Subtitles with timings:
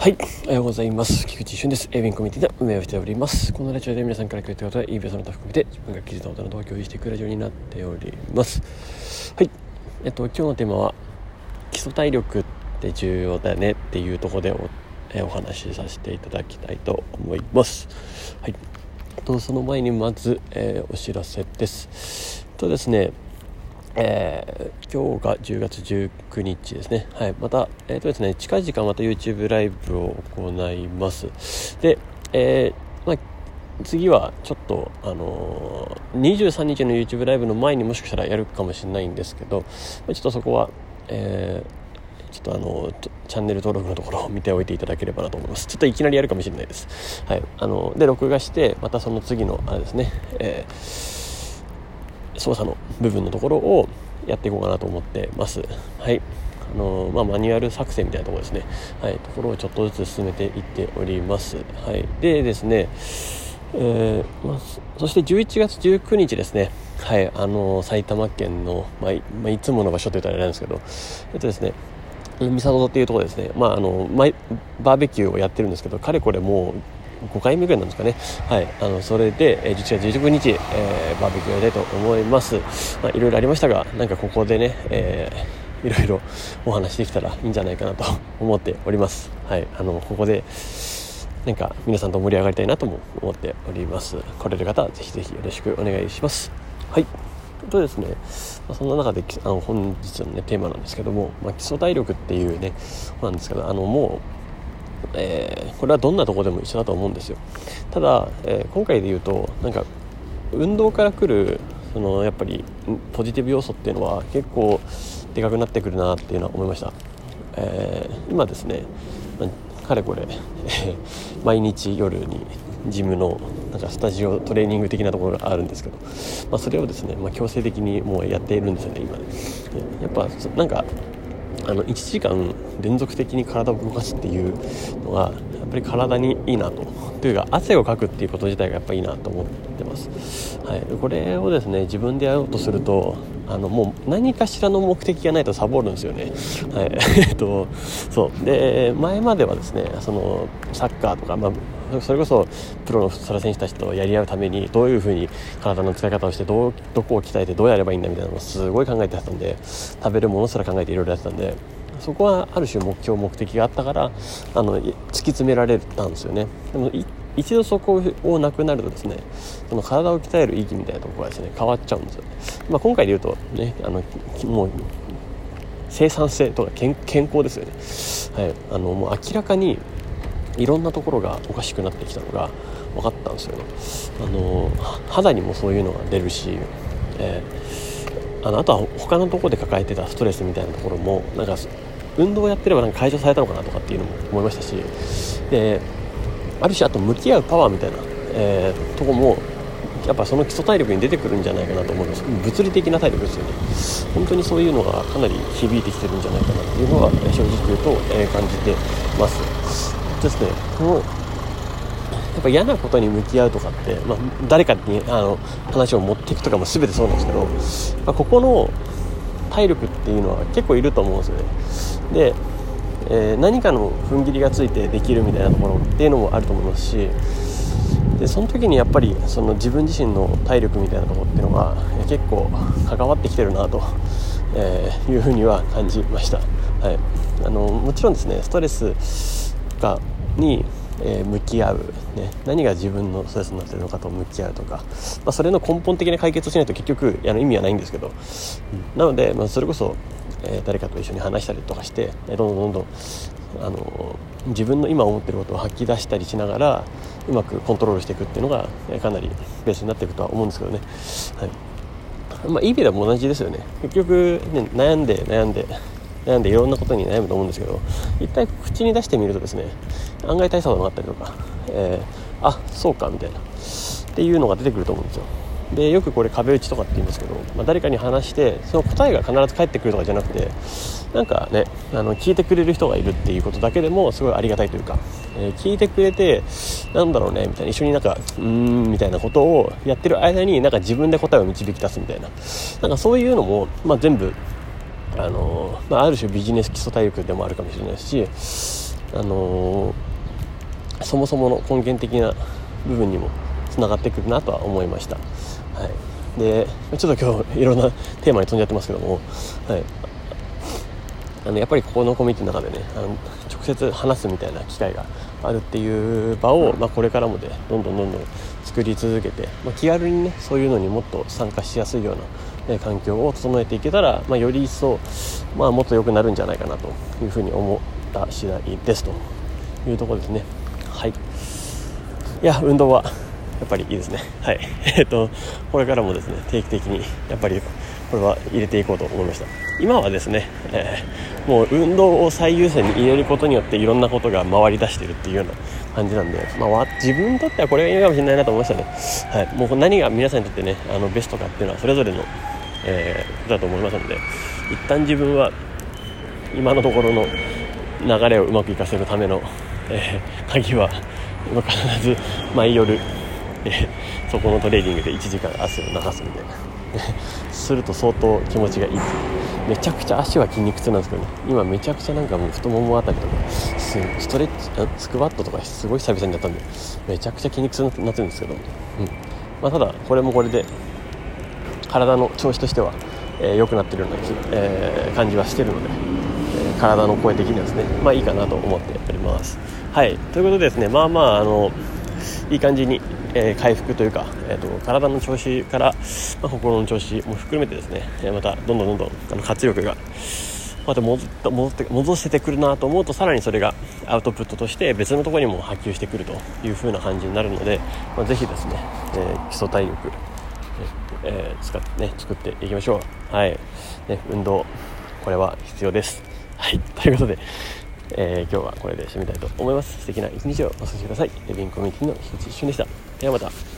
[0.00, 1.26] はい、おはようございます。
[1.26, 1.88] 菊池俊です。
[1.90, 3.52] エビンコミュニティの運営をしております。
[3.52, 9.34] このラジオで皆さんからくれたことや、いい秒その他含めて、自分が気づいたことなどを共有していくラジオになっております。
[9.36, 9.50] はい、
[10.04, 10.94] えっと、今日のテーマは、
[11.72, 12.44] 基礎体力っ
[12.80, 14.70] て重要だねっていうところでお
[15.14, 17.88] えお話しさせていただきたいと思います。
[18.40, 18.54] はい、
[19.24, 22.46] とその前にまず、えーお知らせです。
[22.56, 23.10] とですね、
[23.94, 27.06] えー今日が10月19日ですね。
[27.12, 27.34] はい。
[27.38, 31.78] また、えっ、とですね、近々また YouTube ライブを行います。
[31.82, 31.98] で、
[32.32, 39.62] えーまあ、次はちょっと、あの23日の YouTube ライブの前にもしかしたらやるかもしれないんですけど、
[40.06, 40.70] まちょっとそこは、
[41.08, 41.62] え
[42.30, 42.92] ちょっとあの
[43.26, 45.66] チャンネル登録のところを見ておいていただければなと思います。
[45.66, 47.22] ちょっといきなりやるかもしれないです。
[47.26, 47.42] はい。
[47.58, 51.17] あの、で、録画して、またその次の、あれですね、えー
[52.38, 53.88] 操作の部分のところを
[54.26, 55.62] やっていこうかなと思ってます。
[55.98, 56.20] はい。
[56.74, 58.62] あのまあ、マニュアル作成みたいなところですね。
[59.00, 59.18] はい。
[59.18, 61.56] ところをちょっとずつ進めていっております。
[61.86, 62.06] はい。
[62.20, 62.88] でですね、
[63.74, 64.58] えーまあ、
[64.98, 66.70] そして11月19日ですね。
[67.00, 67.30] はい。
[67.34, 70.80] あの埼玉県の、まあいまあ、いつもの場所と言ったらあれなんですけど、
[71.32, 71.72] えっとですね、
[72.38, 74.08] 三郷っていうところですね、まあ、あの
[74.80, 76.97] バーベキューをやってるんですけどかれこれもう
[77.32, 78.14] 5回目ぐらいなんですかね、
[78.48, 82.56] はい、あのそれでえー11月19日、えーバーベキューやりたいと思います、
[83.02, 86.20] まあ、いろいろありましたがなんかここでね、えーいろいろ
[86.66, 88.04] お話できたらいいんじゃないかなと
[88.40, 90.42] 思っております、はい、あのここで
[91.46, 94.16] なんか皆さんと盛り上がりたいなとも思っております。
[94.38, 96.50] 来れる方はぜひぜひよろしくお願いします。
[96.90, 97.06] はい。
[97.70, 98.08] とですね、
[98.68, 102.72] まあ、そんな中であの本日の、ね、テーマなんですけども、まあ、基礎体力っていうね
[103.22, 104.37] なんですけどあのもう、
[105.14, 107.36] えーこれはどんなとこでも一緒だと思うんですよ。
[107.92, 109.84] ただ、えー今回で言うとなんか
[110.52, 111.60] 運動から来る
[111.92, 112.64] そのやっぱり
[113.12, 114.80] ポジティブ要素っていうのは結構
[115.34, 116.92] でかくなってくるなっていうのは思いました、
[117.56, 118.82] えー今ですね
[119.38, 119.48] ま
[119.88, 120.26] かれこれ、
[121.44, 122.40] 毎日夜に
[122.88, 123.40] ジムの
[123.72, 125.96] なんかスタジオトレーニング的なところがあるんですけど、
[126.50, 129.16] まあ、それをですね、まあ、強制的にもうやっているんですよね今。
[129.16, 129.24] ね
[130.02, 130.84] やっぱなんか
[131.68, 134.54] あの1時間連続的に体を動かすっていう
[135.04, 136.82] のがやっぱり体にいいなと。
[137.18, 139.46] というか汗をかくっていうこと自体がやっぱいいなと思っ
[139.76, 143.16] てます、はい、これをですね自分でやろうとすると
[143.48, 146.32] あのもう何かしらの目的がないとサボるんですよね、
[146.72, 146.92] はい。
[147.28, 147.66] えっと
[148.10, 148.44] そう。
[148.44, 151.52] で前まではですねそのサッカーとか、まあ
[152.00, 152.46] それこそ
[152.86, 155.28] プロのフットサル選手たちとやり合うためにどういうふうに
[155.62, 161.54] 体の使い方をしてどうどこを鍛えてどうやればいいんだみたいなのをすごい考えてたんで食べるものすら考えていろいろやってたんで
[162.00, 164.10] そこはある種目標目的があったから
[164.54, 166.90] あの突き詰められたんですよねでも
[167.36, 169.16] 一度そこをなくなるとですね
[169.68, 172.24] その体を鍛える意義みたいなところがですね変わっちゃうんですよ、
[172.68, 174.02] まあ、今回で言うとねあの
[174.44, 174.70] もう
[175.88, 177.64] 生産性とか健健康ですよ
[178.36, 179.78] ね、はい、あのもう明らかに
[180.58, 182.50] いろんなところがおかしくなってきたのが
[182.94, 183.64] 分かったんですよね。
[184.22, 184.70] あの
[185.08, 186.58] 肌にもそういうのが出るし、
[187.18, 187.88] えー
[188.40, 191.56] あのあとは他のところで抱えてたストレスみたいなところもなんか
[192.16, 194.76] 運動をやってればなんか解消されたのかなとかっていうのも思いましたし
[195.50, 195.80] で
[196.60, 197.96] ある種あと向き合うパワーみたいな、
[198.34, 199.36] えーとこも
[200.06, 202.22] やっぱその基礎体力に出てくるんじゃないかなと思います。
[202.22, 204.14] 物理的な体力ですよね。
[204.14, 208.72] 本当にそういうのがかなり響いてきてるんじゃないかなっていうのは正直言うと、えー感じて
[209.18, 209.57] ます。
[210.22, 210.94] ですねこの
[212.38, 214.18] やっぱ嫌なことに向き合うとかって、まあ、
[214.48, 215.38] 誰かにあの
[215.72, 218.70] 話を持っていくとかも全てそうなんですけど、まあ、ここの
[219.50, 222.14] 体力っていうのは結構いると思うんですよね。
[222.14, 222.34] で、
[223.10, 227.08] えー何かの踏ん切りがついてできるみたいなところっていうのもあると思いますし
[228.18, 231.76] でその時にやっぱりその自分自身の体力みたいなところっていうのが
[232.08, 232.50] 結構
[232.88, 233.82] 関わってきてるなと、
[234.54, 236.98] えいうふうには感じました、はい、
[237.44, 239.98] あのもちろんですねストレスが
[240.36, 240.64] に、
[241.02, 241.76] えー向き合う、
[242.16, 244.82] ね、何が自分のストレスになってるのかと向き合うとか、ま
[245.26, 248.10] あ、それの根本的な解決をしないと結局あの意味はないんですけど、う
[248.96, 248.98] ん。
[248.98, 249.94] なので、まあ、それこそ、
[250.44, 252.86] えー誰かと一緒に話したりとかしてえーどんどんどんどん
[253.66, 254.16] あの
[254.48, 256.84] 自分の今思ってることを吐き出したりしながら
[257.28, 259.30] うまくコントロールしていくっていうのがえかなり
[259.64, 260.80] ベースになっていくとは思うんですけどね、
[261.36, 262.50] はい。
[262.50, 263.60] まあ、いい意味でも同じですよね。
[263.82, 265.66] 結局、ね、悩んで悩んで
[266.26, 267.80] 悩んでいろんなことに悩むと思うんですけど
[268.20, 269.64] 一回口に出してみるとですね
[270.26, 271.34] 案外大したことなかったりとか、
[271.70, 273.38] えーあそうかみたいな。
[273.38, 273.42] っ
[274.14, 275.24] ていうのが出てくると思うんですよ。
[275.74, 280.48] でよくこれ壁打ちとかって言うんですけど、まあ、誰かに話してその答えが必ず返ってくるとかじゃなくて
[281.12, 284.98] なんかねあの聞いてくれる人がいるっていうことだけでもすごいありがたいというか、
[285.36, 286.42] えー聞いてくれて
[286.94, 292.28] なんだろうねみたいな一緒になんかうーんみたいなことをやってる間になんか自分で答えを導き出すみたいな。
[292.80, 294.32] なんかそういうのも、まあ、全部
[295.16, 298.26] あの、まあ、ある種ビジネス基礎体力でもあるかもしれないし
[299.14, 302.34] あのー、そもそもの根源的な
[302.86, 303.30] 部分にも
[303.70, 305.16] つながってくるなとは思いました。
[305.16, 305.88] は
[306.36, 306.66] い、で
[306.98, 307.90] ちょっと今日いろんな
[308.22, 309.20] テーマに飛んじゃってますけども、
[309.68, 309.82] はい、
[311.46, 313.16] あのやっぱりここのコミュニティの中でねあの
[313.50, 315.06] 直接話すみたいな機会が
[315.42, 318.22] あるっていう場を、まあ、これからもでどんどんどんどん
[318.64, 322.22] 作り続けて、まあ、気軽にねそういうのにもっと参加しやすいような、
[322.68, 324.98] え環境を整えていけたら、まあ、より一層、
[325.56, 326.88] まあ、もっと良くなるんじゃないかなと
[327.22, 327.78] いうふうに思っ
[328.12, 329.38] た次第ですと。
[329.86, 330.42] いうところですね。
[330.90, 331.10] はい。
[331.10, 333.10] いや運動はや
[333.64, 334.18] っぱりいいですね。
[334.42, 334.60] はい。
[334.96, 335.30] えっと
[335.72, 336.98] これからもですね定期的に
[337.28, 337.60] やっぱり
[338.10, 339.46] これは入れていこうと思いました。
[339.80, 345.52] 今はですね、えー、もう運動を最優先に入れることによっていろんなことが回り出してるっていうような
[345.94, 352.24] 感じなんで、まあ、自分にとってはこれがいいかもしれないなと思いましたね、はい、もう何が皆さんにとってねあのベストかっていうのはそれぞれの、
[352.84, 354.16] えー、だと思いますので
[354.70, 355.50] 一旦自分は
[356.54, 357.26] 今のところの
[358.00, 359.42] 流れをうまくいかせるための、
[359.90, 360.88] えー、鍵は
[361.66, 362.16] 必ず
[362.54, 362.94] 毎夜、
[363.64, 369.38] えー、そこのトレーニングで1時間汗を流すみたいなすると相当気持ちがいいです
[369.68, 371.28] めちゃくちゃ足は筋肉痛なんですけどね。
[371.46, 376.60] 今めちゃくちゃなんかもう太ももあたりとかストレッチスクワットとかすごい久々にやったんで
[377.06, 378.60] めちゃくちゃ筋肉痛になってるんですけど、うん。
[379.60, 380.64] まあ、ただこれもこれで
[381.88, 382.92] 体の調子としては
[383.40, 384.16] 良、えー、くなってるような、
[384.52, 389.58] えー、感じはしてるので、えー、体の声的にはですねまあいいかなと思っております。
[389.92, 390.16] はい。
[390.32, 391.70] ということでですねまあまああの
[392.50, 393.00] いい感じに
[393.34, 395.92] えー、回復というか、えーと、体の調子から、
[396.42, 399.96] まあ、心の調子も含めてですね、えー、またどんどんどんどんあの活力が
[400.86, 403.74] また戻って戻って戻せてくるなと思うとさらにそれが
[404.06, 406.32] アウトプットとして別のところにも波及してくると
[406.66, 407.78] いう風な感じになるので、
[408.16, 408.72] まあ、ぜひですね、
[409.14, 410.10] えー、基礎体力、
[411.24, 413.00] えー、使ってね作っていきましょ
[413.32, 413.34] う。
[413.34, 413.58] はい、
[414.08, 414.64] ね、運動
[415.24, 416.22] これは必要です。
[416.56, 416.78] はい。
[417.00, 417.38] ということで
[418.16, 420.00] えー、今日はこれで締めたいと思います。
[420.00, 421.30] 素敵な一日をお過ごしください。
[421.46, 422.86] レビンコミュニティの菊池俊でした。
[423.20, 423.77] ではまた。